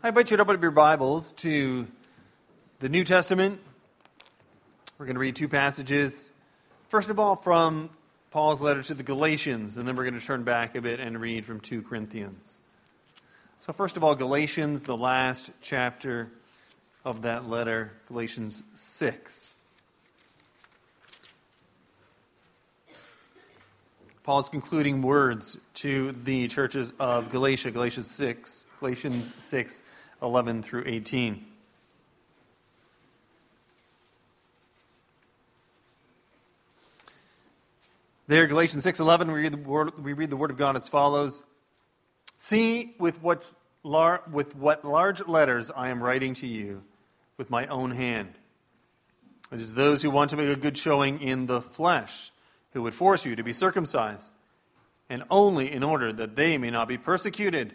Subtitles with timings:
[0.00, 1.88] I invite you to open up your Bibles to
[2.78, 3.60] the New Testament.
[4.96, 6.30] We're going to read two passages.
[6.88, 7.90] First of all, from
[8.30, 11.20] Paul's letter to the Galatians, and then we're going to turn back a bit and
[11.20, 12.58] read from 2 Corinthians.
[13.58, 16.28] So, first of all, Galatians, the last chapter
[17.04, 19.52] of that letter, Galatians 6.
[24.22, 29.82] Paul's concluding words to the churches of Galatia, Galatians 6, Galatians 6,
[30.22, 31.44] 11 through 18.
[38.28, 41.44] There, Galatians 6:11, we read, the word, we read the word of God as follows:
[42.36, 43.50] "See with what,
[43.82, 46.84] lar- with what large letters I am writing to you
[47.38, 48.34] with my own hand.
[49.50, 52.30] It is those who want to make a good showing in the flesh
[52.72, 54.30] who would force you to be circumcised,
[55.08, 57.74] and only in order that they may not be persecuted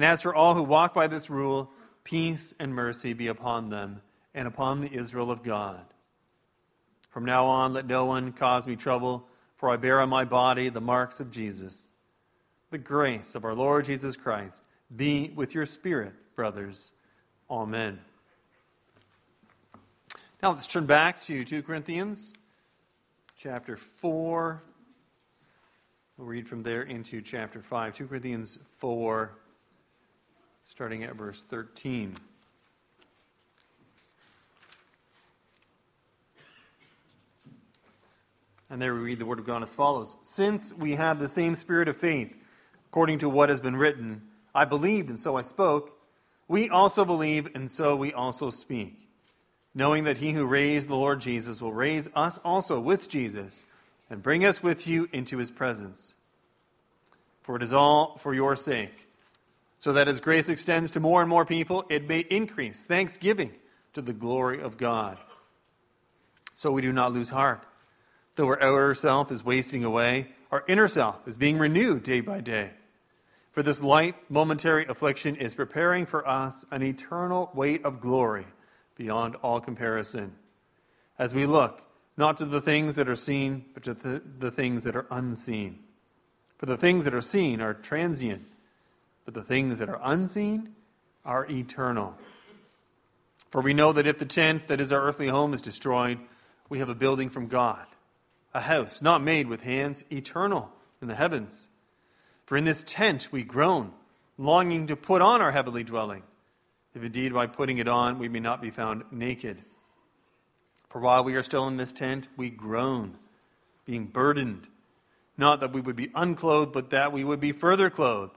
[0.00, 1.70] And as for all who walk by this rule,
[2.04, 4.00] peace and mercy be upon them
[4.32, 5.84] and upon the Israel of God.
[7.10, 10.70] From now on, let no one cause me trouble, for I bear on my body
[10.70, 11.92] the marks of Jesus.
[12.70, 14.62] The grace of our Lord Jesus Christ
[14.96, 16.92] be with your spirit, brothers.
[17.50, 18.00] Amen.
[20.42, 22.32] Now let's turn back to 2 Corinthians
[23.36, 24.62] chapter 4.
[26.16, 27.96] We'll read from there into chapter 5.
[27.96, 29.36] 2 Corinthians 4,
[30.70, 32.14] starting at verse 13.
[38.70, 41.56] And there we read the Word of God as follows Since we have the same
[41.56, 42.36] spirit of faith,
[42.86, 44.22] according to what has been written,
[44.54, 45.98] I believed and so I spoke,
[46.46, 49.08] we also believe and so we also speak,
[49.74, 53.64] knowing that he who raised the Lord Jesus will raise us also with Jesus
[54.08, 56.14] and bring us with you into his presence.
[57.42, 59.08] For it is all for your sake,
[59.80, 63.50] so that as grace extends to more and more people, it may increase thanksgiving
[63.94, 65.16] to the glory of God.
[66.52, 67.64] So we do not lose heart.
[68.36, 72.40] Though our outer self is wasting away, our inner self is being renewed day by
[72.40, 72.72] day.
[73.52, 78.46] For this light, momentary affliction is preparing for us an eternal weight of glory
[78.96, 80.34] beyond all comparison.
[81.18, 81.82] As we look,
[82.18, 85.78] not to the things that are seen, but to the, the things that are unseen.
[86.58, 88.42] For the things that are seen are transient,
[89.24, 90.74] but the things that are unseen
[91.24, 92.16] are eternal.
[93.50, 96.18] For we know that if the tent that is our earthly home is destroyed,
[96.68, 97.86] we have a building from God
[98.52, 101.68] a house not made with hands, eternal in the heavens.
[102.46, 103.92] For in this tent we groan,
[104.38, 106.24] longing to put on our heavenly dwelling,
[106.94, 109.62] if indeed by putting it on we may not be found naked.
[110.88, 113.16] For while we are still in this tent, we groan,
[113.84, 114.66] being burdened,
[115.36, 118.36] not that we would be unclothed, but that we would be further clothed,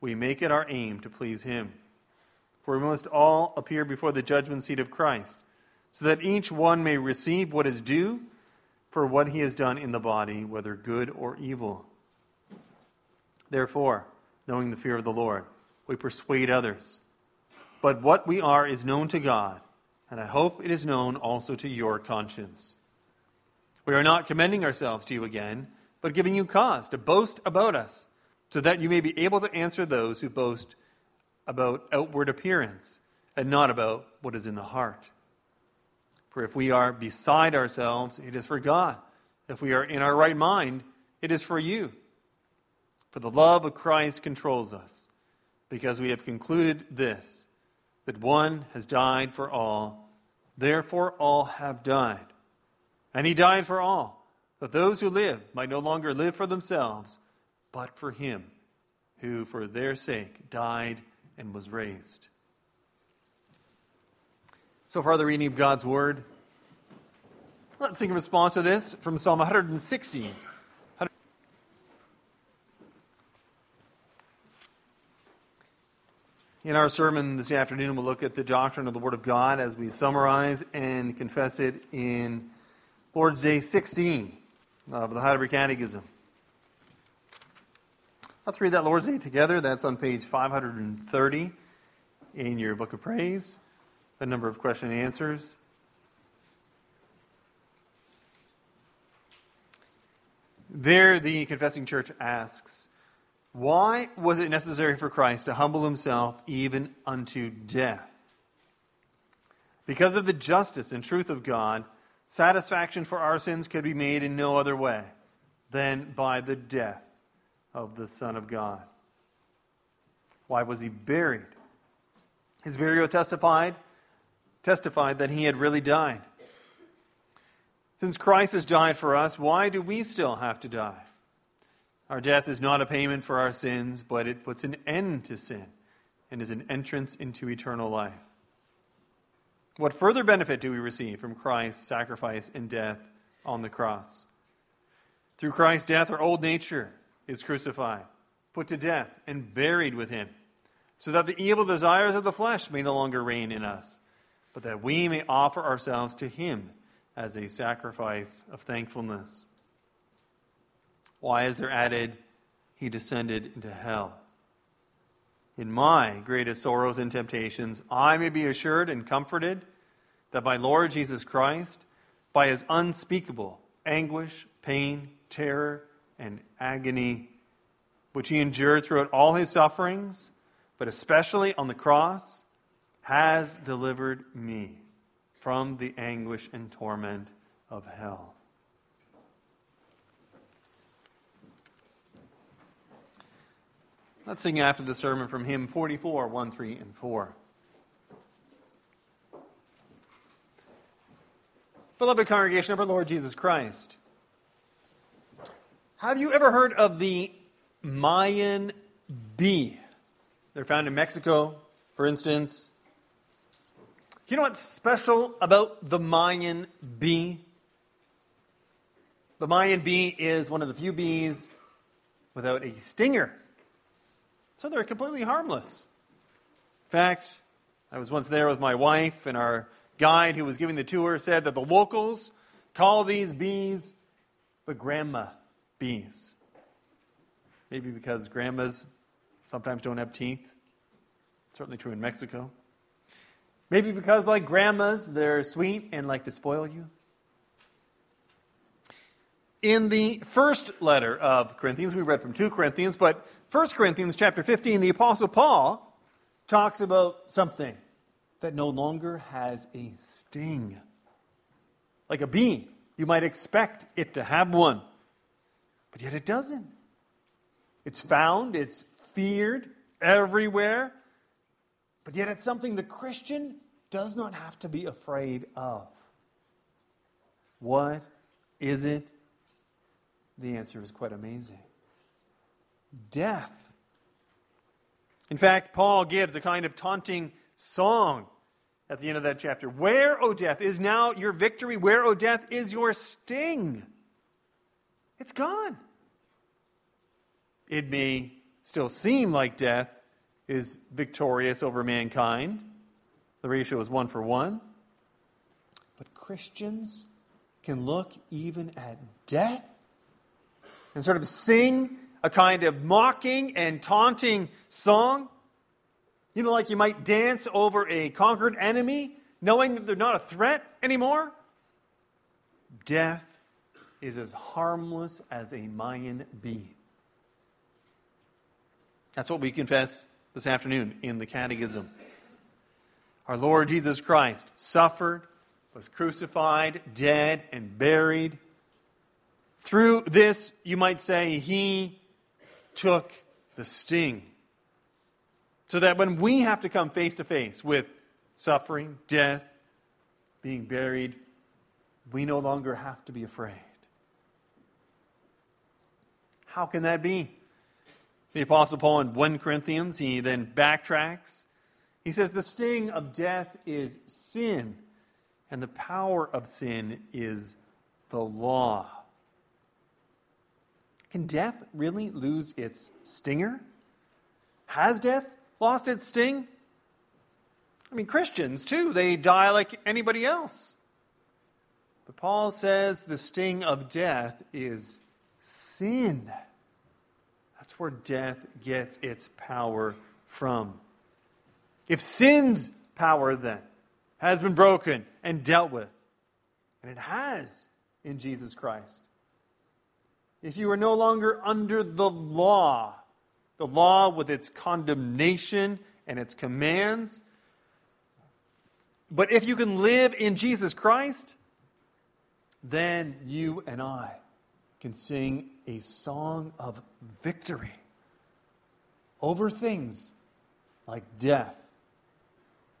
[0.00, 1.72] we make it our aim to please Him.
[2.62, 5.40] For we must all appear before the judgment seat of Christ,
[5.92, 8.20] so that each one may receive what is due
[8.90, 11.84] for what he has done in the body, whether good or evil.
[13.50, 14.06] Therefore,
[14.46, 15.44] knowing the fear of the Lord,
[15.86, 16.98] we persuade others.
[17.82, 19.60] But what we are is known to God,
[20.10, 22.76] and I hope it is known also to your conscience.
[23.84, 25.68] We are not commending ourselves to you again,
[26.00, 28.08] but giving you cause to boast about us,
[28.50, 30.76] so that you may be able to answer those who boast
[31.46, 33.00] about outward appearance
[33.36, 35.10] and not about what is in the heart.
[36.30, 38.96] For if we are beside ourselves, it is for God.
[39.48, 40.82] If we are in our right mind,
[41.22, 41.92] it is for you.
[43.10, 45.06] For the love of Christ controls us,
[45.68, 47.46] because we have concluded this
[48.04, 50.10] that one has died for all,
[50.56, 52.26] therefore all have died.
[53.12, 57.18] And he died for all, that those who live might no longer live for themselves,
[57.76, 58.42] but for him
[59.18, 60.98] who for their sake died
[61.36, 62.28] and was raised.
[64.88, 66.24] So far, the reading of God's Word.
[67.78, 70.30] Let's sing a response to this from Psalm 160.
[76.64, 79.60] In our sermon this afternoon, we'll look at the doctrine of the Word of God
[79.60, 82.48] as we summarize and confess it in
[83.14, 84.34] Lord's Day 16
[84.92, 86.02] of the Heidelberg Catechism.
[88.46, 89.60] Let's read that Lord's Day together.
[89.60, 91.50] That's on page 530
[92.36, 93.58] in your book of praise,
[94.20, 95.56] the number of question and answers.
[100.70, 102.86] There, the confessing church asks,
[103.50, 108.12] why was it necessary for Christ to humble himself even unto death?
[109.86, 111.84] Because of the justice and truth of God,
[112.28, 115.02] satisfaction for our sins could be made in no other way
[115.72, 117.02] than by the death
[117.76, 118.80] of the Son of God.
[120.48, 121.46] Why was he buried?
[122.64, 123.76] His burial testified
[124.62, 126.20] testified that he had really died.
[128.00, 131.02] Since Christ has died for us, why do we still have to die?
[132.10, 135.36] Our death is not a payment for our sins, but it puts an end to
[135.36, 135.66] sin
[136.32, 138.12] and is an entrance into eternal life.
[139.76, 142.98] What further benefit do we receive from Christ's sacrifice and death
[143.44, 144.24] on the cross?
[145.38, 146.92] Through Christ's death, our old nature
[147.26, 148.04] is crucified,
[148.52, 150.28] put to death, and buried with him,
[150.98, 153.98] so that the evil desires of the flesh may no longer reign in us,
[154.52, 156.70] but that we may offer ourselves to him
[157.16, 159.44] as a sacrifice of thankfulness.
[161.20, 162.18] Why is there added,
[162.74, 164.18] He descended into hell?
[165.56, 169.64] In my greatest sorrows and temptations, I may be assured and comforted
[170.30, 171.84] that my Lord Jesus Christ,
[172.34, 175.84] by his unspeakable anguish, pain, terror,
[176.18, 177.30] and agony,
[178.12, 180.30] which he endured throughout all his sufferings,
[180.78, 182.42] but especially on the cross,
[183.02, 184.72] has delivered me
[185.38, 187.28] from the anguish and torment
[187.70, 188.34] of hell.
[194.26, 197.32] Let's sing after the sermon from hymn 44, 1, 3, and 4.
[201.98, 203.96] Beloved congregation of our Lord Jesus Christ,
[205.98, 207.32] have you ever heard of the
[207.82, 208.72] Mayan
[209.36, 209.78] bee?
[210.52, 211.56] They're found in Mexico,
[211.94, 212.70] for instance.
[214.28, 216.66] You know what's special about the Mayan
[216.98, 217.38] bee?
[219.38, 221.48] The Mayan bee is one of the few bees
[222.34, 223.32] without a stinger.
[224.56, 225.86] So they're completely harmless.
[226.86, 227.36] In fact,
[227.90, 231.18] I was once there with my wife, and our guide who was giving the tour
[231.18, 232.32] said that the locals
[232.74, 233.94] call these bees
[234.66, 235.28] the grandma
[235.78, 236.34] bees.
[237.70, 238.86] Maybe because grandmas
[239.50, 240.46] sometimes don't have teeth.
[241.54, 242.50] Certainly true in Mexico.
[243.70, 246.88] Maybe because, like grandmas, they're sweet and like to spoil you.
[249.62, 254.42] In the first letter of Corinthians, we read from 2 Corinthians, but 1 Corinthians chapter
[254.44, 255.98] 15, the Apostle Paul
[256.46, 257.76] talks about something
[258.40, 260.78] that no longer has a sting.
[262.08, 264.82] Like a bee, you might expect it to have one,
[265.96, 266.66] but yet it doesn't.
[267.86, 268.84] It's found, it's
[269.14, 269.70] feared
[270.02, 270.92] everywhere,
[272.04, 273.56] but yet it's something the Christian
[273.88, 275.88] does not have to be afraid of.
[277.60, 278.02] What
[278.60, 279.08] is it?
[280.36, 281.60] The answer is quite amazing
[283.10, 283.64] death.
[285.30, 288.26] In fact, Paul gives a kind of taunting song
[288.90, 289.70] at the end of that chapter.
[289.70, 291.78] Where, O death, is now your victory?
[291.78, 293.86] Where, O death, is your sting?
[295.18, 295.78] It's gone.
[297.68, 298.32] It may
[298.62, 300.00] still seem like death
[300.48, 302.60] is victorious over mankind.
[303.42, 304.60] The ratio is one for one.
[305.98, 307.06] But Christians
[307.62, 309.68] can look even at death
[310.94, 315.28] and sort of sing a kind of mocking and taunting song.
[316.34, 320.20] You know, like you might dance over a conquered enemy, knowing that they're not a
[320.20, 321.32] threat anymore.
[322.84, 323.38] Death
[324.00, 326.75] is as harmless as a Mayan bee.
[329.16, 330.04] That's what we confess
[330.34, 331.88] this afternoon in the Catechism.
[333.26, 335.22] Our Lord Jesus Christ suffered,
[335.72, 338.38] was crucified, dead, and buried.
[339.60, 341.98] Through this, you might say, he
[342.74, 343.10] took
[343.56, 344.22] the sting.
[345.68, 347.88] So that when we have to come face to face with
[348.34, 349.50] suffering, death,
[350.42, 351.16] being buried,
[352.12, 353.54] we no longer have to be afraid.
[356.44, 357.35] How can that be?
[358.36, 361.44] The Apostle Paul in 1 Corinthians, he then backtracks.
[362.04, 364.76] He says, The sting of death is sin,
[365.50, 367.56] And the power of sin is
[368.10, 368.90] the law.
[371.10, 373.62] Can death really lose its stinger?
[374.66, 375.24] Has death
[375.58, 376.46] lost its sting?
[377.90, 380.74] I mean, Christians, too, they die like anybody else.
[382.04, 385.00] But Paul says the sting of death is
[385.42, 386.30] sin.
[387.78, 389.94] Where death gets its power
[390.26, 390.80] from.
[391.88, 393.60] If sin's power then
[394.18, 395.90] has been broken and dealt with,
[396.82, 397.68] and it has
[398.04, 399.02] in Jesus Christ,
[400.42, 402.94] if you are no longer under the law,
[403.58, 407.22] the law with its condemnation and its commands,
[409.10, 411.34] but if you can live in Jesus Christ,
[412.62, 414.16] then you and I
[414.80, 417.74] can sing a song of victory
[419.20, 420.12] over things
[420.86, 421.70] like death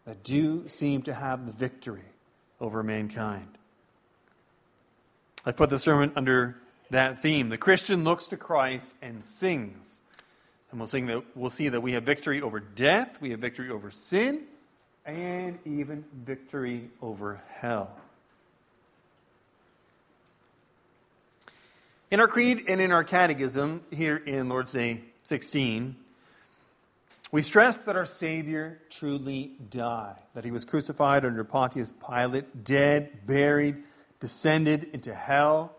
[0.04, 2.04] that do seem to have the victory
[2.60, 3.48] over mankind.
[5.44, 6.56] I put the sermon under
[6.90, 7.48] that theme.
[7.48, 9.98] The Christian looks to Christ and sings.
[10.70, 13.70] And we'll, sing that, we'll see that we have victory over death, we have victory
[13.70, 14.44] over sin,
[15.04, 17.90] and even victory over hell.
[22.08, 25.96] In our creed and in our catechism, here in Lord's Day 16,
[27.32, 33.26] we stress that our Savior truly died, that he was crucified under Pontius Pilate, dead,
[33.26, 33.82] buried,
[34.20, 35.74] descended into hell.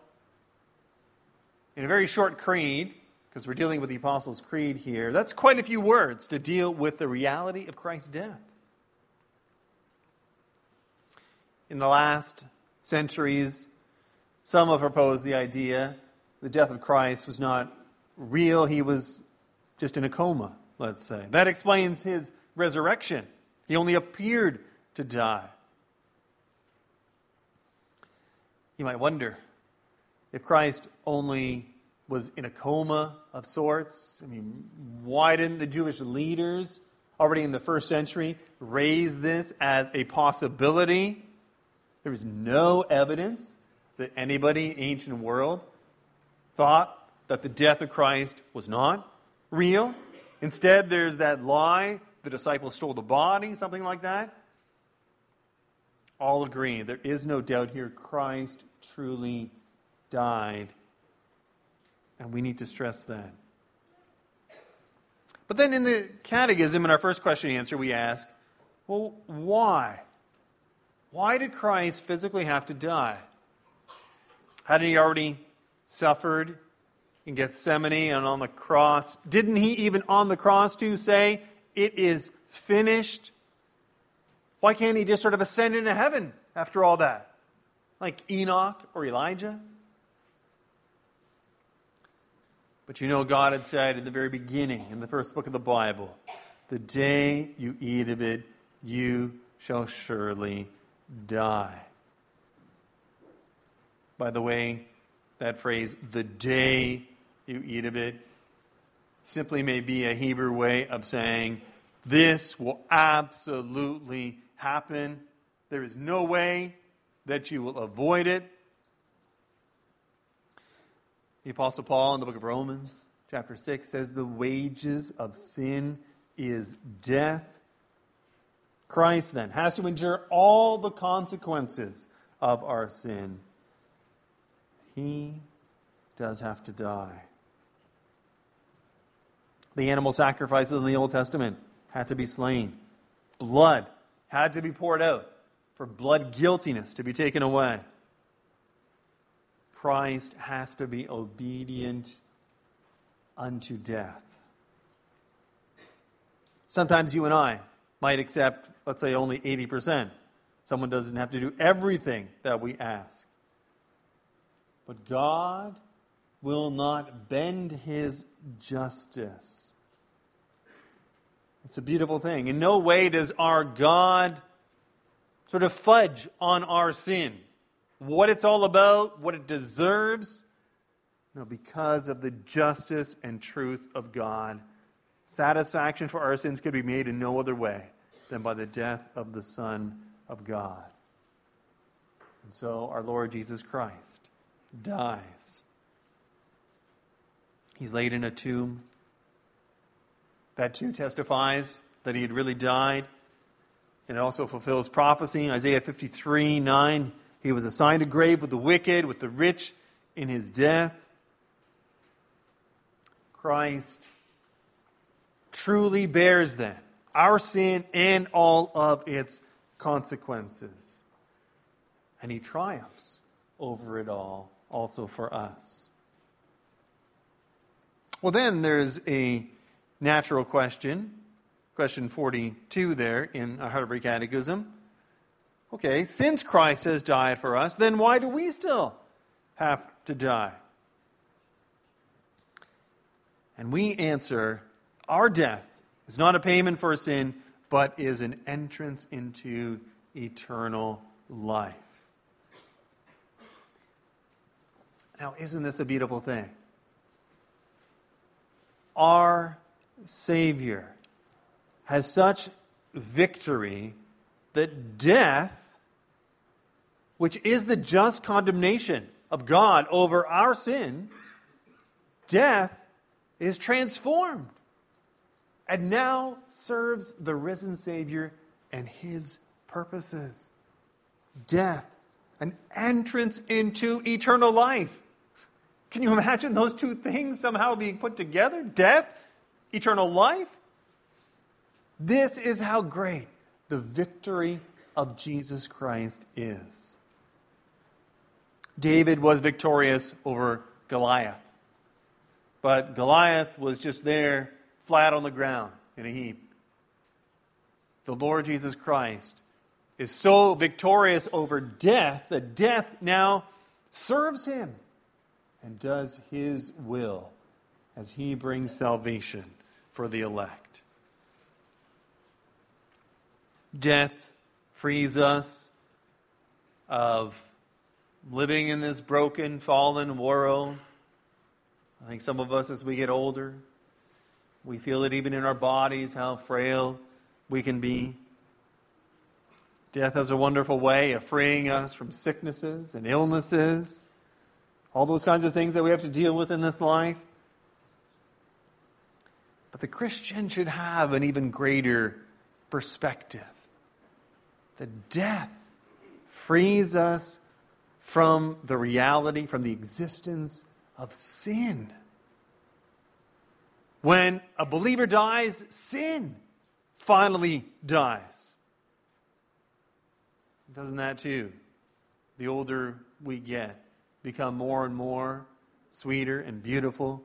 [1.76, 2.92] In a very short creed,
[3.30, 6.74] because we're dealing with the Apostles' Creed here, that's quite a few words to deal
[6.74, 8.40] with the reality of Christ's death.
[11.70, 12.44] In the last
[12.82, 13.66] centuries,
[14.44, 15.96] some have proposed the idea
[16.40, 17.72] the death of Christ was not
[18.16, 19.22] real, he was
[19.78, 21.26] just in a coma, let's say.
[21.30, 23.26] That explains his resurrection.
[23.66, 24.60] He only appeared
[24.94, 25.48] to die.
[28.76, 29.38] You might wonder
[30.32, 31.66] if Christ only
[32.08, 34.20] was in a coma of sorts.
[34.22, 34.64] I mean,
[35.04, 36.80] why didn't the Jewish leaders
[37.20, 41.24] already in the first century raise this as a possibility?
[42.02, 43.56] There was no evidence
[43.96, 45.60] that anybody in the ancient world
[46.58, 49.08] thought that the death of Christ was not
[49.52, 49.94] real.
[50.42, 54.34] Instead, there's that lie the disciples stole the body, something like that.
[56.18, 56.82] All agree.
[56.82, 57.88] There is no doubt here.
[57.88, 59.52] Christ truly
[60.10, 60.70] died.
[62.18, 63.32] And we need to stress that.
[65.46, 68.26] But then in the catechism, in our first question and answer, we ask,
[68.88, 70.00] well, why?
[71.12, 73.18] Why did Christ physically have to die?
[74.64, 75.38] Hadn't he already
[75.88, 76.58] suffered
[77.26, 79.18] in Gethsemane and on the cross?
[79.28, 81.42] Didn't he even on the cross too say,
[81.74, 83.32] It is finished?
[84.60, 87.32] Why can't he just sort of ascend into heaven after all that?
[88.00, 89.58] Like Enoch or Elijah?
[92.86, 95.52] But you know, God had said in the very beginning, in the first book of
[95.52, 96.16] the Bible,
[96.68, 98.44] the day you eat of it,
[98.82, 100.68] you shall surely
[101.26, 101.82] die.
[104.16, 104.86] By the way,
[105.38, 107.02] that phrase, the day
[107.46, 108.16] you eat of it,
[109.24, 111.60] simply may be a Hebrew way of saying,
[112.04, 115.20] this will absolutely happen.
[115.70, 116.74] There is no way
[117.26, 118.50] that you will avoid it.
[121.44, 125.98] The Apostle Paul in the book of Romans, chapter 6, says, The wages of sin
[126.36, 127.58] is death.
[128.88, 132.08] Christ then has to endure all the consequences
[132.40, 133.40] of our sin.
[134.98, 135.34] He
[136.16, 137.22] does have to die.
[139.76, 141.56] The animal sacrifices in the Old Testament
[141.90, 142.76] had to be slain.
[143.38, 143.86] Blood
[144.26, 145.30] had to be poured out
[145.76, 147.78] for blood guiltiness to be taken away.
[149.72, 152.10] Christ has to be obedient
[153.36, 154.24] unto death.
[156.66, 157.60] Sometimes you and I
[158.00, 160.10] might accept, let's say, only 80%.
[160.64, 163.27] Someone doesn't have to do everything that we ask.
[164.88, 165.76] But God
[166.40, 168.24] will not bend his
[168.58, 169.72] justice.
[171.66, 172.48] It's a beautiful thing.
[172.48, 174.40] In no way does our God
[175.48, 177.34] sort of fudge on our sin.
[177.98, 180.40] What it's all about, what it deserves.
[181.34, 184.58] No, because of the justice and truth of God,
[185.26, 187.84] satisfaction for our sins could be made in no other way
[188.30, 190.84] than by the death of the Son of God.
[192.42, 194.27] And so our Lord Jesus Christ
[194.82, 195.62] dies.
[197.78, 198.82] He's laid in a tomb.
[200.56, 203.06] That too testifies that he had really died.
[204.08, 205.50] And it also fulfills prophecy.
[205.50, 207.12] Isaiah 53 9.
[207.42, 209.72] He was assigned a grave with the wicked, with the rich
[210.16, 211.06] in his death.
[213.32, 214.08] Christ
[215.52, 216.76] truly bears then
[217.14, 219.40] our sin and all of its
[219.76, 220.98] consequences.
[222.22, 223.20] And he triumphs
[223.58, 225.88] over it all also for us.
[228.20, 229.46] Well, then there's a
[230.00, 231.12] natural question,
[231.74, 234.72] question 42 there in a Heidelberg Catechism.
[235.72, 238.94] Okay, since Christ has died for us, then why do we still
[239.54, 240.52] have to die?
[243.56, 244.62] And we answer
[245.08, 245.64] our death
[246.06, 247.34] is not a payment for sin,
[247.70, 249.80] but is an entrance into
[250.16, 251.74] eternal life.
[255.20, 256.50] Now, isn't this a beautiful thing?
[258.94, 259.58] Our
[260.06, 260.88] Savior
[261.84, 262.50] has such
[262.94, 263.94] victory
[264.52, 265.76] that death,
[267.16, 271.08] which is the just condemnation of God over our sin,
[272.26, 272.84] death
[273.38, 274.48] is transformed
[275.68, 278.32] and now serves the risen Savior
[278.72, 280.50] and his purposes.
[281.46, 281.90] Death,
[282.40, 285.00] an entrance into eternal life.
[285.90, 288.62] Can you imagine those two things somehow being put together?
[288.62, 289.08] Death,
[289.72, 290.48] eternal life?
[292.00, 293.26] This is how great
[293.68, 294.60] the victory
[294.96, 296.94] of Jesus Christ is.
[298.78, 301.42] David was victorious over Goliath.
[302.62, 304.52] But Goliath was just there,
[304.84, 306.42] flat on the ground, in a heap.
[308.04, 309.36] The Lord Jesus Christ
[309.98, 313.44] is so victorious over death that death now
[313.90, 314.74] serves him
[315.62, 317.30] and does his will
[317.96, 319.44] as he brings salvation
[319.90, 320.82] for the elect.
[323.78, 324.30] Death
[324.72, 325.70] frees us
[326.88, 327.34] of
[328.30, 330.76] living in this broken, fallen world.
[332.04, 333.54] I think some of us, as we get older,
[334.64, 336.98] we feel it even in our bodies how frail
[337.48, 338.14] we can be.
[339.92, 344.02] Death has a wonderful way of freeing us from sicknesses and illnesses
[344.98, 347.16] all those kinds of things that we have to deal with in this life.
[349.70, 352.16] But the Christian should have an even greater
[352.68, 353.46] perspective.
[354.78, 355.64] That death
[356.26, 357.38] frees us
[358.00, 360.64] from the reality, from the existence
[360.96, 361.92] of sin.
[364.02, 366.34] When a believer dies, sin
[366.96, 368.56] finally dies.
[370.74, 371.52] Doesn't that too?
[372.38, 373.80] The older we get,
[374.22, 375.46] become more and more
[375.90, 377.22] sweeter and beautiful.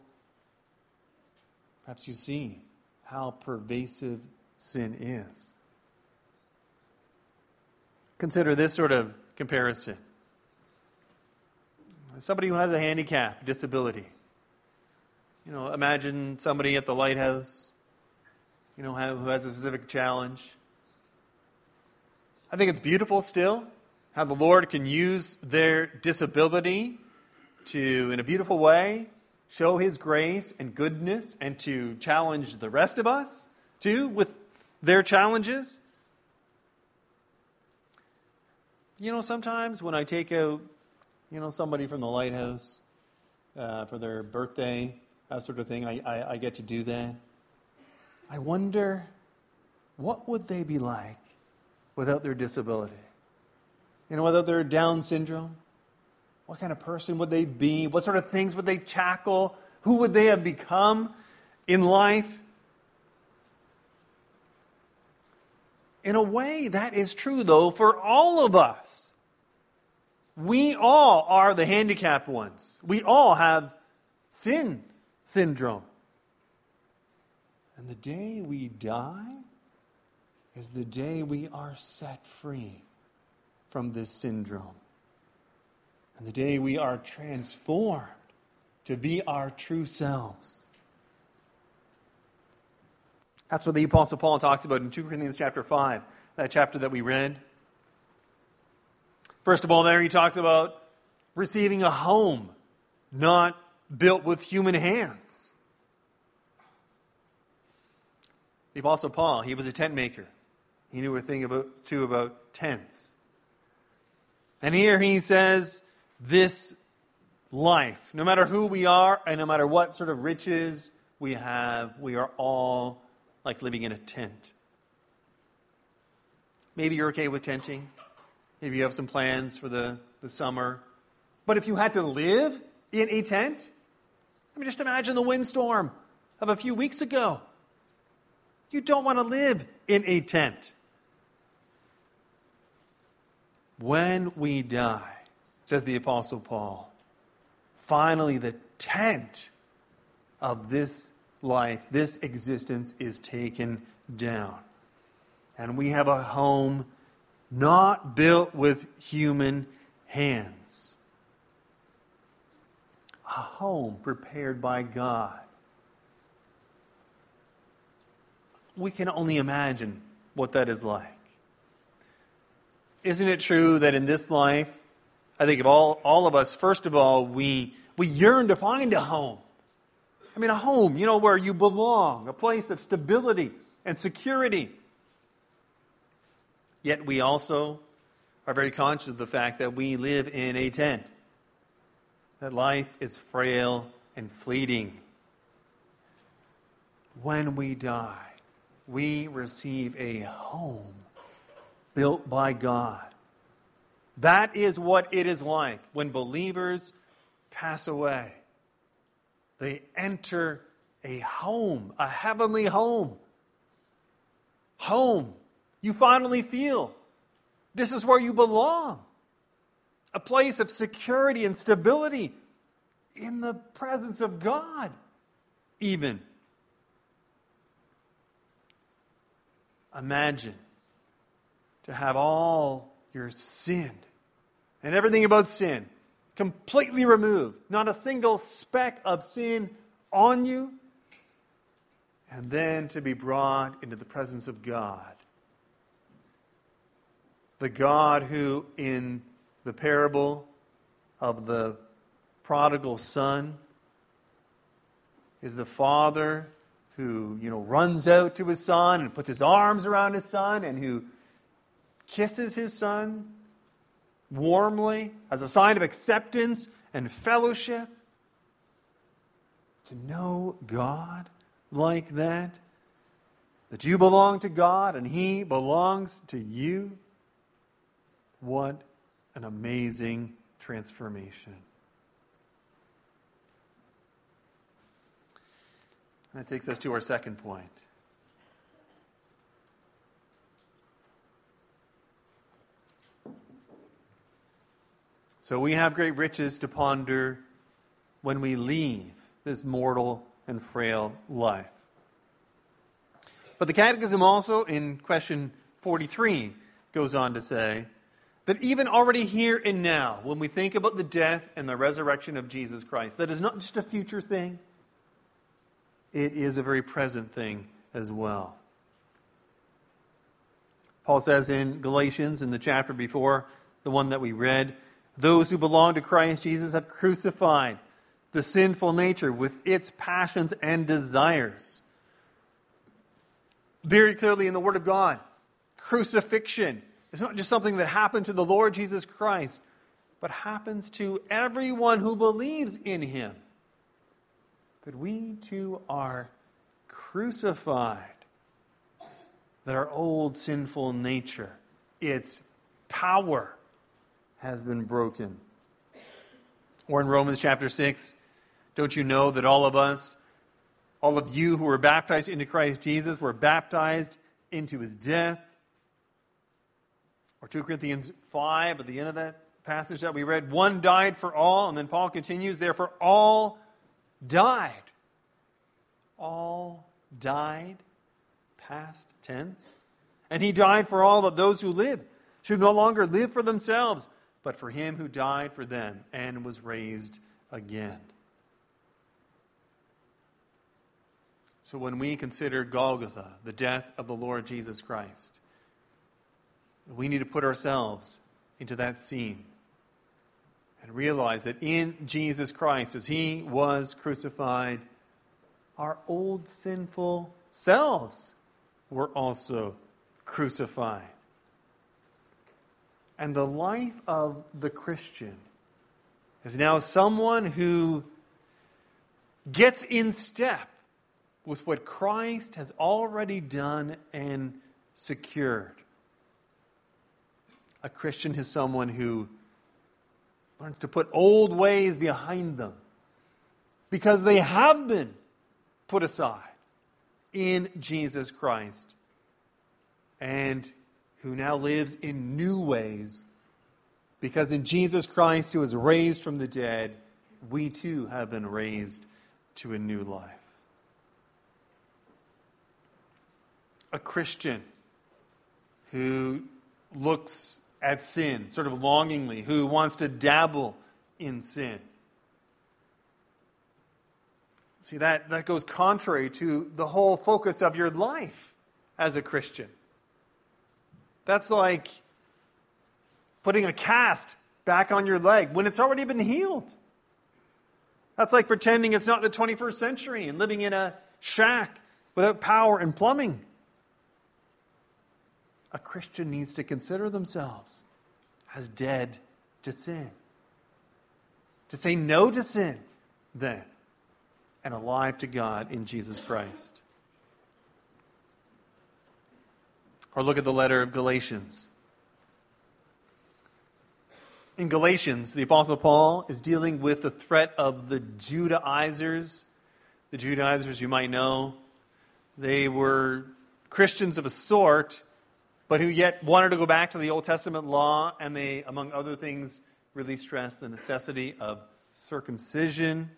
[1.86, 2.62] Perhaps you see
[3.04, 4.20] how pervasive
[4.58, 5.56] sin is.
[8.18, 9.98] Consider this sort of comparison
[12.20, 14.06] somebody who has a handicap, disability.
[15.46, 17.72] You know, imagine somebody at the lighthouse,
[18.78, 20.42] you know, who has a specific challenge.
[22.52, 23.66] I think it's beautiful still
[24.14, 27.00] how the Lord can use their disability
[27.66, 29.08] to, in a beautiful way,
[29.50, 33.48] show His grace and goodness and to challenge the rest of us,
[33.80, 34.32] too, with
[34.82, 35.80] their challenges.
[39.00, 40.62] You know, sometimes when I take out,
[41.32, 42.80] you know, somebody from the lighthouse
[43.58, 44.96] uh, for their birthday,
[45.30, 47.16] that sort of thing, I, I, I get to do that.
[48.30, 49.08] I wonder
[49.98, 51.20] what would they be like
[51.96, 52.94] without their disability?
[54.14, 55.56] You know, whether they're Down syndrome,
[56.46, 57.88] what kind of person would they be?
[57.88, 59.58] What sort of things would they tackle?
[59.82, 61.16] Who would they have become
[61.66, 62.38] in life?
[66.04, 69.14] In a way, that is true, though, for all of us.
[70.38, 72.78] We all are the handicapped ones.
[72.84, 73.74] We all have
[74.30, 74.84] sin
[75.26, 75.86] syndrome.
[77.78, 79.38] And the day we die
[80.56, 82.84] is the day we are set free
[83.74, 84.76] from this syndrome.
[86.20, 88.08] And the day we are transformed
[88.86, 90.62] to be our true selves.
[93.50, 96.04] That's what the Apostle Paul talks about in 2 Corinthians chapter 5,
[96.36, 97.38] that chapter that we read.
[99.44, 100.80] First of all, there he talks about
[101.34, 102.50] receiving a home
[103.12, 103.58] not
[103.96, 105.52] built with human hands.
[108.76, 110.28] The Apostle Paul, he was a tent maker.
[110.92, 113.13] He knew a thing about, too about tents.
[114.64, 115.82] And here he says,
[116.22, 116.74] this
[117.52, 122.00] life, no matter who we are and no matter what sort of riches we have,
[122.00, 123.02] we are all
[123.44, 124.54] like living in a tent.
[126.78, 127.90] maybe you're okay with tenting.
[128.62, 130.80] Maybe you have some plans for the, the summer.
[131.46, 132.60] But if you had to live
[132.94, 133.68] in a tent,
[134.56, 135.92] I mean, just imagine the windstorm
[136.40, 137.42] of a few weeks ago.
[138.72, 140.72] You don't want to live in a tent.
[143.80, 145.18] When we die,
[145.66, 146.92] says the Apostle Paul,
[147.78, 149.50] finally the tent
[150.42, 153.82] of this life, this existence is taken
[154.16, 154.58] down.
[155.58, 156.86] And we have a home
[157.52, 159.68] not built with human
[160.08, 160.96] hands.
[163.26, 165.40] A home prepared by God.
[168.76, 170.02] We can only imagine
[170.34, 171.13] what that is like.
[173.04, 174.74] Isn't it true that in this life,
[175.38, 178.94] I think of all, all of us, first of all, we, we yearn to find
[178.94, 179.40] a home.
[180.36, 183.52] I mean, a home, you know, where you belong, a place of stability
[183.86, 184.72] and security.
[186.82, 187.80] Yet we also
[188.48, 191.06] are very conscious of the fact that we live in a tent,
[192.40, 194.98] that life is frail and fleeting.
[197.22, 198.32] When we die,
[198.88, 201.03] we receive a home
[201.94, 203.04] built by God.
[204.18, 206.94] That is what it is like when believers
[207.52, 208.34] pass away.
[209.60, 210.62] They enter
[211.04, 213.16] a home, a heavenly home.
[214.78, 215.34] Home.
[215.82, 216.94] You finally feel
[217.76, 219.00] this is where you belong.
[220.14, 222.34] A place of security and stability
[223.16, 224.92] in the presence of God,
[225.80, 226.22] even.
[229.98, 230.56] Imagine
[231.84, 233.92] to have all your sin
[234.82, 235.88] and everything about sin
[236.36, 239.70] completely removed, not a single speck of sin
[240.12, 240.74] on you,
[242.32, 245.14] and then to be brought into the presence of God.
[247.60, 249.22] The God who, in
[249.64, 250.48] the parable
[251.22, 251.78] of the
[252.42, 253.58] prodigal son,
[255.42, 256.50] is the father
[256.98, 260.64] who, you know, runs out to his son and puts his arms around his son
[260.64, 261.04] and who
[262.14, 263.28] kisses his son
[264.30, 267.90] warmly as a sign of acceptance and fellowship.
[269.86, 271.30] To know God
[271.72, 272.56] like that,
[273.72, 276.98] that you belong to God and He belongs to you,
[278.40, 278.82] what
[279.36, 281.56] an amazing transformation.
[286.34, 287.83] That takes us to our second point.
[295.44, 297.38] So we have great riches to ponder
[298.22, 299.12] when we leave
[299.44, 301.68] this mortal and frail life.
[303.60, 305.52] But the Catechism also, in question
[305.82, 306.54] 43,
[306.94, 307.88] goes on to say
[308.46, 312.38] that even already here and now, when we think about the death and the resurrection
[312.38, 314.60] of Jesus Christ, that is not just a future thing,
[316.14, 318.56] it is a very present thing as well.
[321.04, 323.46] Paul says in Galatians, in the chapter before
[323.84, 324.78] the one that we read,
[325.18, 327.80] those who belong to Christ Jesus have crucified
[328.32, 331.82] the sinful nature with its passions and desires.
[333.84, 335.20] Very clearly in the Word of God,
[335.78, 339.62] crucifixion is not just something that happened to the Lord Jesus Christ,
[340.20, 343.36] but happens to everyone who believes in Him.
[344.86, 346.30] That we too are
[346.88, 348.00] crucified.
[349.66, 351.52] That our old sinful nature,
[352.02, 352.42] its
[352.90, 353.56] power,
[354.44, 355.38] has been broken.
[356.90, 358.14] Or in Romans chapter 6,
[358.76, 360.18] don't you know that all of us,
[361.02, 364.18] all of you who were baptized into Christ Jesus, were baptized
[364.52, 365.56] into his death?
[367.42, 371.18] Or 2 Corinthians 5, at the end of that passage that we read, one died
[371.18, 373.58] for all, and then Paul continues, therefore all
[374.26, 374.74] died.
[376.20, 377.78] All died,
[378.58, 379.76] past tense.
[380.30, 382.02] And he died for all that those who live
[382.42, 384.10] should no longer live for themselves,
[384.44, 387.20] but for him who died for them and was raised
[387.52, 388.00] again.
[391.64, 395.40] So when we consider Golgotha, the death of the Lord Jesus Christ,
[396.94, 398.20] we need to put ourselves
[398.60, 399.46] into that scene
[400.84, 404.82] and realize that in Jesus Christ, as he was crucified,
[405.78, 408.34] our old sinful selves
[408.90, 409.76] were also
[410.26, 411.13] crucified.
[413.24, 415.38] And the life of the Christian
[416.44, 418.04] is now someone who
[419.50, 420.68] gets in step
[421.46, 424.56] with what Christ has already done and
[424.96, 425.72] secured.
[427.82, 429.30] A Christian is someone who
[430.60, 432.74] learns to put old ways behind them
[433.90, 435.14] because they have been
[435.88, 436.42] put aside
[437.32, 438.94] in Jesus Christ
[440.20, 440.70] and
[441.24, 443.26] who now lives in new ways
[444.20, 446.96] because in Jesus Christ, who was raised from the dead,
[447.50, 449.04] we too have been raised
[449.56, 450.30] to a new life.
[453.92, 454.64] A Christian
[455.92, 456.44] who
[456.96, 460.78] looks at sin sort of longingly, who wants to dabble
[461.20, 461.80] in sin
[464.84, 468.54] See, that, that goes contrary to the whole focus of your life
[469.00, 469.70] as a Christian.
[471.26, 471.90] That's like
[473.44, 476.70] putting a cast back on your leg when it's already been healed.
[478.18, 481.80] That's like pretending it's not the 21st century and living in a shack
[482.16, 483.42] without power and plumbing.
[485.72, 487.82] A Christian needs to consider themselves
[488.56, 489.18] as dead
[489.64, 490.12] to sin.
[491.70, 492.80] To say no to sin,
[493.34, 493.64] then
[494.64, 496.82] and alive to God in Jesus Christ.
[500.16, 501.68] Or look at the letter of Galatians.
[504.58, 509.44] In Galatians, the Apostle Paul is dealing with the threat of the Judaizers.
[510.12, 511.56] The Judaizers, you might know,
[512.38, 513.26] they were
[513.70, 515.02] Christians of a sort,
[515.68, 518.92] but who yet wanted to go back to the Old Testament law, and they, among
[518.92, 519.60] other things,
[519.96, 521.60] really stressed the necessity of
[521.94, 523.10] circumcision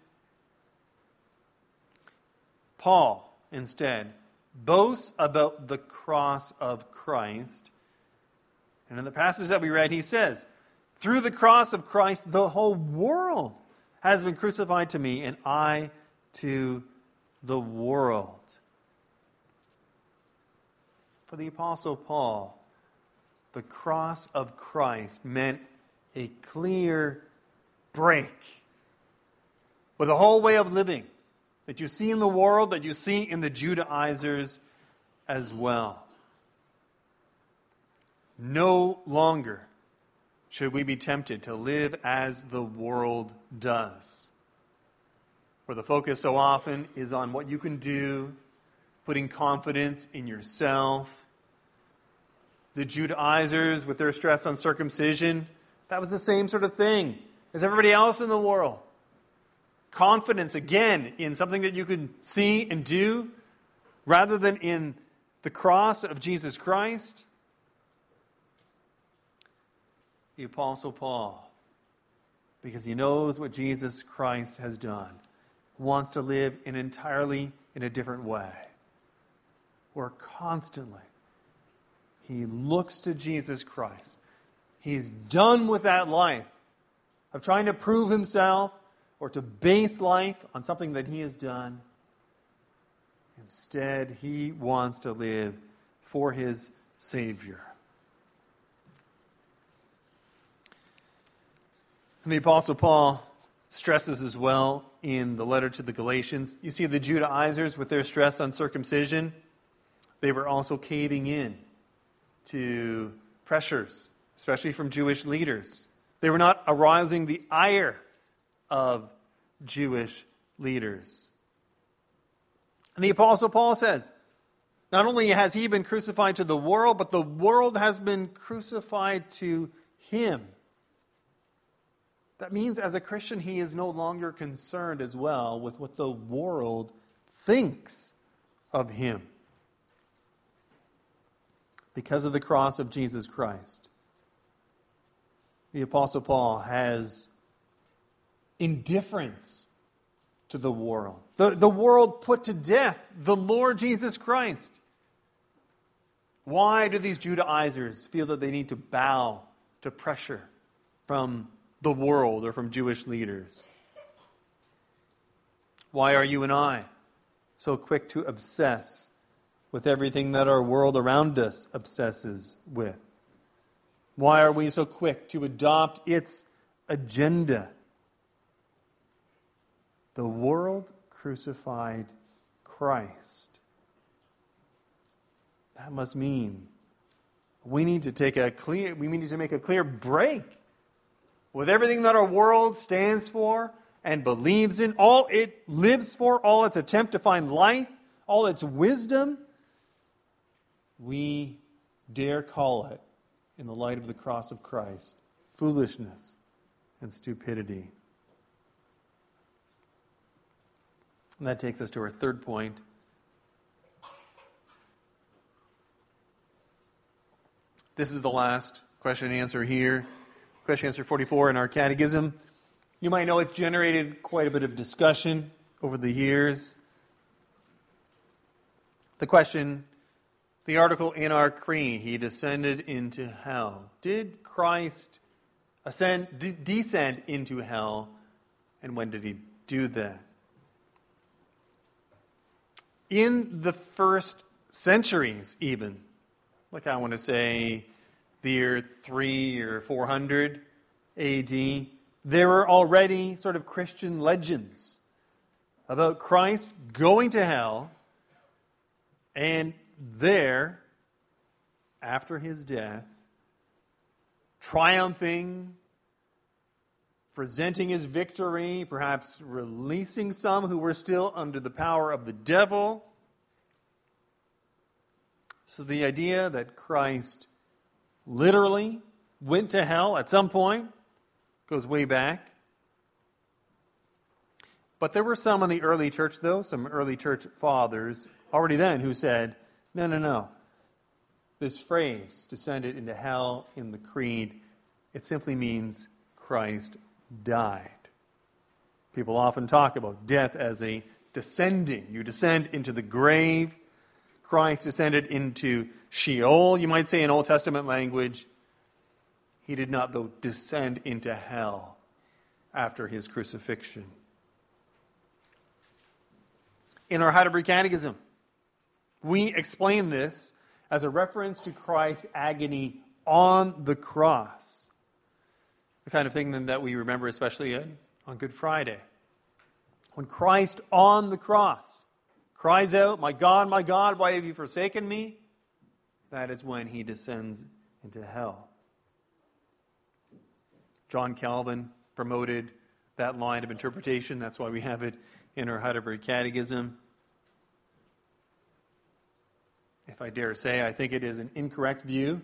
[2.86, 4.14] Paul, instead,
[4.56, 7.70] boasts about the cross of Christ.
[8.90, 10.46] And in the passage that we read, he says,
[10.96, 13.54] Through the cross of Christ, the whole world
[14.02, 15.90] has been crucified to me, and I
[16.34, 16.84] to
[17.44, 18.40] the world.
[21.26, 22.64] For the Apostle Paul,
[23.54, 25.62] the cross of Christ meant
[26.16, 27.24] a clear
[27.94, 28.34] break
[29.98, 31.06] with a whole way of living
[31.66, 34.60] that you see in the world, that you see in the Judaizers
[35.28, 36.04] as well.
[38.38, 39.68] No longer
[40.50, 44.30] should we be tempted to live as the world does,
[45.66, 48.34] where the focus so often is on what you can do,
[49.06, 51.26] putting confidence in yourself.
[52.76, 55.48] The Judaizers, with their stress on circumcision,
[55.88, 57.18] that was the same sort of thing
[57.54, 58.80] as everybody else in the world
[59.96, 63.30] confidence again in something that you can see and do
[64.06, 64.94] rather than in
[65.42, 67.26] the cross of Jesus Christ.
[70.36, 71.50] The Apostle Paul,
[72.62, 75.12] because he knows what Jesus Christ has done,
[75.78, 78.52] wants to live in entirely in a different way.
[79.94, 81.00] Where constantly
[82.24, 84.20] he looks to Jesus Christ.
[84.82, 86.48] He's done with that life
[87.32, 88.78] of trying to prove himself
[89.26, 91.82] or to base life on something that he has done.
[93.42, 95.56] Instead, he wants to live
[96.04, 97.60] for his Savior.
[102.24, 103.28] And the Apostle Paul
[103.72, 106.56] stresses as well in the letter to the Galatians.
[106.62, 109.34] You see the Judaizers with their stress on circumcision,
[110.22, 111.58] they were also caving in
[112.50, 113.12] to
[113.44, 114.08] pressures,
[114.38, 115.88] especially from Jewish leaders.
[116.22, 117.96] They were not arousing the ire
[118.70, 119.10] of
[119.66, 120.26] Jewish
[120.58, 121.30] leaders.
[122.96, 124.12] And the Apostle Paul says,
[124.92, 129.30] not only has he been crucified to the world, but the world has been crucified
[129.32, 130.48] to him.
[132.38, 136.10] That means, as a Christian, he is no longer concerned as well with what the
[136.10, 136.94] world
[137.44, 138.14] thinks
[138.72, 139.24] of him
[141.94, 143.88] because of the cross of Jesus Christ.
[145.72, 147.28] The Apostle Paul has
[148.60, 149.68] indifference
[150.50, 151.20] to the world.
[151.38, 154.72] The, the world put to death the Lord Jesus Christ.
[156.46, 159.42] Why do these Judaizers feel that they need to bow
[159.82, 160.48] to pressure
[161.08, 161.48] from
[161.82, 163.66] the world or from Jewish leaders?
[165.92, 166.86] Why are you and I
[167.58, 169.10] so quick to obsess
[169.72, 173.00] with everything that our world around us obsesses with?
[174.16, 176.46] Why are we so quick to adopt its
[176.88, 177.70] agenda?
[180.16, 182.08] The world crucified
[182.64, 183.60] Christ.
[185.78, 186.68] That must mean
[187.64, 190.44] we need to take a clear we need to make a clear break
[191.52, 193.74] with everything that our world stands for
[194.04, 197.90] and believes in, all it lives for, all its attempt to find life,
[198.28, 199.40] all its wisdom.
[201.00, 201.58] We
[202.12, 203.02] dare call it
[203.58, 205.16] in the light of the cross of Christ
[205.58, 206.38] foolishness
[207.02, 207.90] and stupidity.
[211.40, 212.78] And that takes us to our third point.
[217.96, 220.06] This is the last question and answer here.
[220.66, 222.34] Question answer 44 in our catechism.
[223.00, 226.74] You might know it generated quite a bit of discussion over the years.
[229.20, 229.86] The question
[230.66, 233.92] the article in our creed, he descended into hell.
[234.02, 235.20] Did Christ
[235.86, 238.10] ascend, de- descend into hell,
[238.82, 240.20] and when did he do that?
[243.10, 246.00] In the first centuries, even,
[246.72, 247.86] like I want to say
[248.42, 250.62] the year 3 or 400
[251.18, 251.88] AD,
[252.24, 255.00] there were already sort of Christian legends
[255.88, 257.92] about Christ going to hell
[259.36, 260.80] and there,
[262.02, 263.06] after his death,
[264.62, 265.76] triumphing,
[267.36, 273.06] presenting his victory, perhaps releasing some who were still under the power of the devil.
[275.68, 277.48] So the idea that Christ
[278.26, 279.02] literally
[279.42, 280.88] went to hell at some point
[281.68, 282.52] goes way back.
[284.98, 289.02] But there were some in the early church, though, some early church fathers already then
[289.02, 289.58] who said,
[289.94, 290.48] no, no, no.
[291.60, 294.62] This phrase, descended into hell in the creed,
[295.14, 296.96] it simply means Christ
[297.44, 297.90] died.
[299.14, 302.08] People often talk about death as a descending.
[302.10, 303.74] You descend into the grave.
[304.44, 308.46] Christ descended into Sheol, you might say in Old Testament language.
[309.66, 311.98] He did not, though, descend into hell
[312.74, 314.06] after his crucifixion.
[317.10, 318.16] In our Heidelberg Catechism,
[319.24, 320.54] we explain this
[320.92, 324.85] as a reference to Christ's agony on the cross.
[326.06, 327.76] The kind of thing that we remember, especially
[328.28, 329.00] on Good Friday.
[330.14, 332.06] When Christ on the cross
[332.54, 335.38] cries out, My God, my God, why have you forsaken me?
[336.30, 337.66] That is when he descends
[338.04, 338.70] into hell.
[341.10, 342.72] John Calvin promoted
[343.18, 344.38] that line of interpretation.
[344.38, 345.16] That's why we have it
[345.56, 346.98] in our Heidelberg Catechism.
[350.08, 352.42] If I dare say, I think it is an incorrect view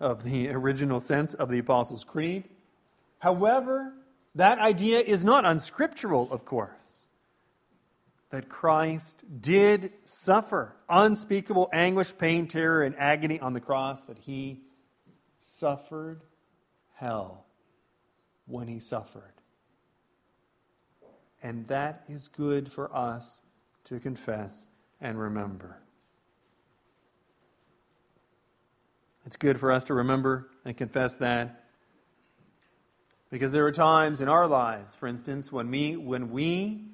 [0.00, 2.48] of the original sense of the Apostles' Creed.
[3.24, 3.94] However,
[4.34, 7.06] that idea is not unscriptural, of course.
[8.28, 14.60] That Christ did suffer unspeakable anguish, pain, terror, and agony on the cross, that he
[15.40, 16.20] suffered
[16.96, 17.46] hell
[18.44, 19.32] when he suffered.
[21.42, 23.40] And that is good for us
[23.84, 24.68] to confess
[25.00, 25.78] and remember.
[29.24, 31.63] It's good for us to remember and confess that.
[33.34, 36.84] Because there are times in our lives, for instance, when we, when we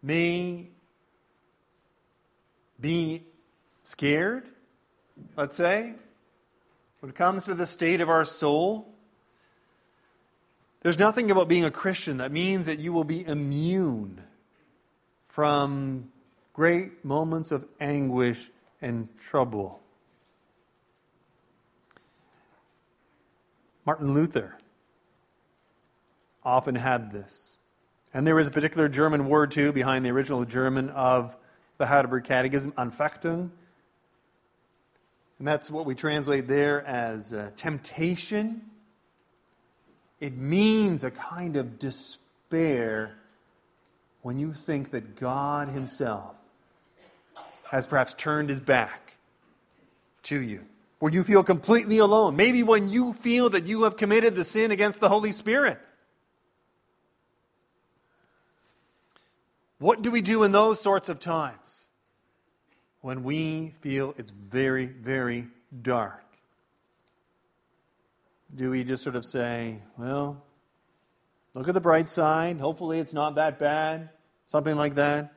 [0.00, 0.68] may
[2.80, 3.24] be
[3.82, 4.44] scared,
[5.36, 5.94] let's say,
[7.00, 8.86] when it comes to the state of our soul.
[10.82, 14.22] There's nothing about being a Christian that means that you will be immune
[15.26, 16.12] from
[16.52, 19.81] great moments of anguish and trouble.
[23.84, 24.56] Martin Luther
[26.44, 27.58] often had this.
[28.14, 31.36] And there is a particular German word, too, behind the original German of
[31.78, 33.50] the Heidelberg Catechism, Anfechtung.
[35.38, 38.62] And that's what we translate there as uh, temptation.
[40.20, 43.16] It means a kind of despair
[44.20, 46.36] when you think that God Himself
[47.70, 49.14] has perhaps turned His back
[50.24, 50.64] to you
[51.02, 52.36] where you feel completely alone.
[52.36, 55.80] Maybe when you feel that you have committed the sin against the Holy Spirit.
[59.80, 61.88] What do we do in those sorts of times?
[63.00, 65.48] When we feel it's very, very
[65.82, 66.22] dark.
[68.54, 70.40] Do we just sort of say, well,
[71.52, 72.60] look at the bright side.
[72.60, 74.10] Hopefully it's not that bad.
[74.46, 75.32] Something like that.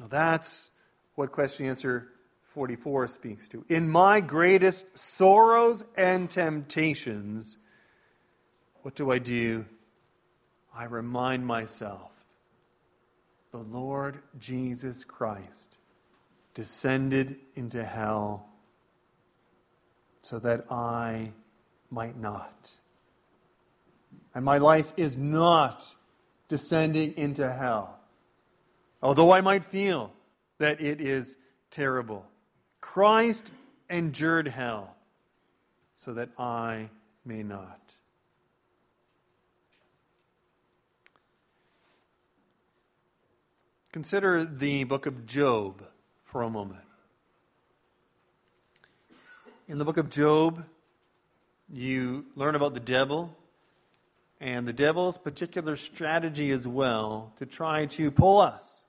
[0.00, 0.70] Now that's
[1.14, 2.08] what question answer
[2.50, 3.64] 44 speaks to.
[3.68, 7.56] In my greatest sorrows and temptations,
[8.82, 9.66] what do I do?
[10.74, 12.10] I remind myself
[13.52, 15.78] the Lord Jesus Christ
[16.54, 18.48] descended into hell
[20.20, 21.32] so that I
[21.88, 22.72] might not.
[24.34, 25.94] And my life is not
[26.48, 28.00] descending into hell,
[29.00, 30.12] although I might feel
[30.58, 31.36] that it is
[31.70, 32.26] terrible.
[32.80, 33.50] Christ
[33.88, 34.96] endured hell
[35.98, 36.88] so that I
[37.24, 37.80] may not.
[43.92, 45.82] Consider the book of Job
[46.24, 46.84] for a moment.
[49.66, 50.64] In the book of Job,
[51.68, 53.36] you learn about the devil
[54.40, 58.84] and the devil's particular strategy as well to try to pull us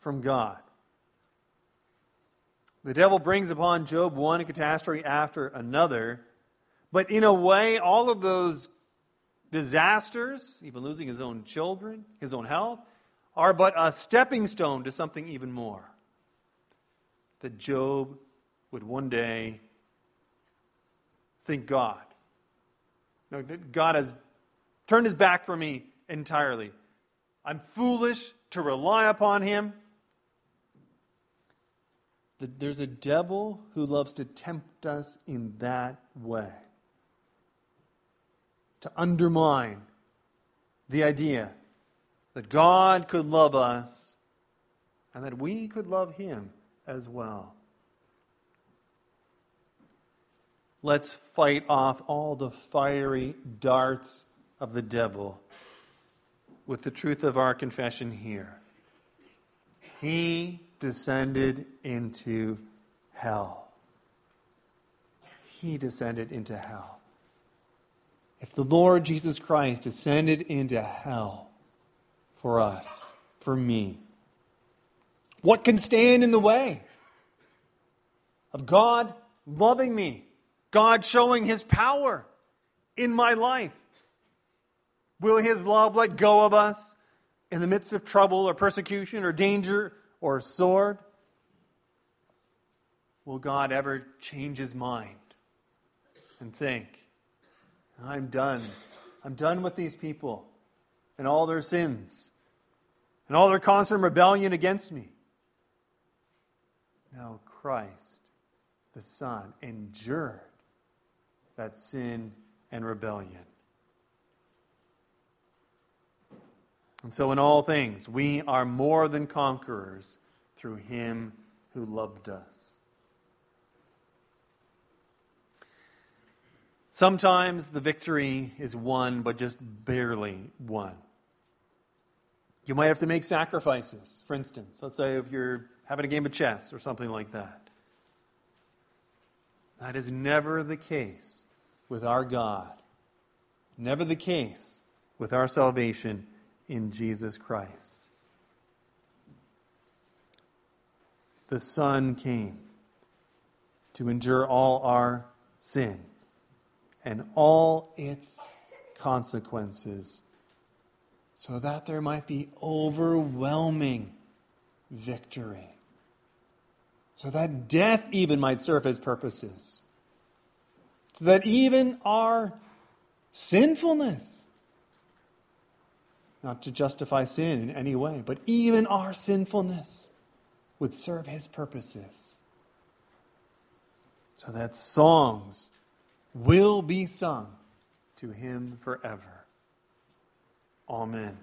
[0.00, 0.58] from God.
[2.84, 6.20] The devil brings upon Job one catastrophe after another,
[6.90, 8.68] but in a way, all of those
[9.52, 12.80] disasters, even losing his own children, his own health,
[13.36, 15.88] are but a stepping stone to something even more.
[17.40, 18.18] That Job
[18.72, 19.60] would one day
[21.44, 22.02] think God.
[23.30, 24.14] No, God has
[24.86, 26.72] turned his back from me entirely.
[27.44, 29.72] I'm foolish to rely upon him.
[32.58, 36.50] There's a devil who loves to tempt us in that way.
[38.80, 39.82] To undermine
[40.88, 41.52] the idea
[42.34, 44.14] that God could love us
[45.14, 46.50] and that we could love him
[46.86, 47.54] as well.
[50.82, 54.24] Let's fight off all the fiery darts
[54.58, 55.40] of the devil
[56.66, 58.58] with the truth of our confession here.
[60.00, 62.58] He descended into
[63.14, 63.68] hell.
[65.60, 66.98] He descended into hell.
[68.40, 71.52] If the Lord Jesus Christ descended into hell
[72.40, 74.00] for us, for me,
[75.40, 76.82] what can stand in the way
[78.52, 79.14] of God
[79.46, 80.24] loving me?
[80.72, 82.26] God showing his power
[82.96, 83.78] in my life?
[85.20, 86.96] Will his love let go of us
[87.52, 89.92] in the midst of trouble or persecution or danger
[90.22, 90.96] or sword?
[93.26, 95.18] Will God ever change his mind
[96.40, 96.86] and think,
[98.02, 98.62] I'm done.
[99.22, 100.46] I'm done with these people
[101.18, 102.30] and all their sins
[103.28, 105.08] and all their constant rebellion against me?
[107.14, 108.22] No, Christ,
[108.94, 110.40] the Son, endured
[111.56, 112.32] that sin
[112.72, 113.44] and rebellion.
[117.02, 120.18] And so, in all things, we are more than conquerors
[120.56, 121.32] through him
[121.74, 122.76] who loved us.
[126.92, 130.94] Sometimes the victory is won, but just barely won.
[132.64, 134.78] You might have to make sacrifices, for instance.
[134.82, 137.68] Let's say if you're having a game of chess or something like that.
[139.80, 141.42] That is never the case
[141.88, 142.70] with our God.
[143.76, 144.82] Never the case
[145.18, 146.28] with our salvation
[146.72, 148.08] in Jesus Christ.
[151.48, 152.60] The Son came
[153.92, 155.26] to endure all our
[155.60, 156.00] sin
[157.04, 158.38] and all its
[158.98, 160.22] consequences
[161.36, 164.14] so that there might be overwhelming
[164.90, 165.76] victory.
[167.16, 169.82] So that death even might serve his purposes
[171.12, 172.54] so that even our
[173.30, 174.41] sinfulness,
[176.42, 180.08] not to justify sin in any way, but even our sinfulness
[180.78, 182.38] would serve his purposes.
[184.36, 185.70] So that songs
[186.34, 187.54] will be sung
[188.16, 189.44] to him forever.
[190.88, 191.38] Amen.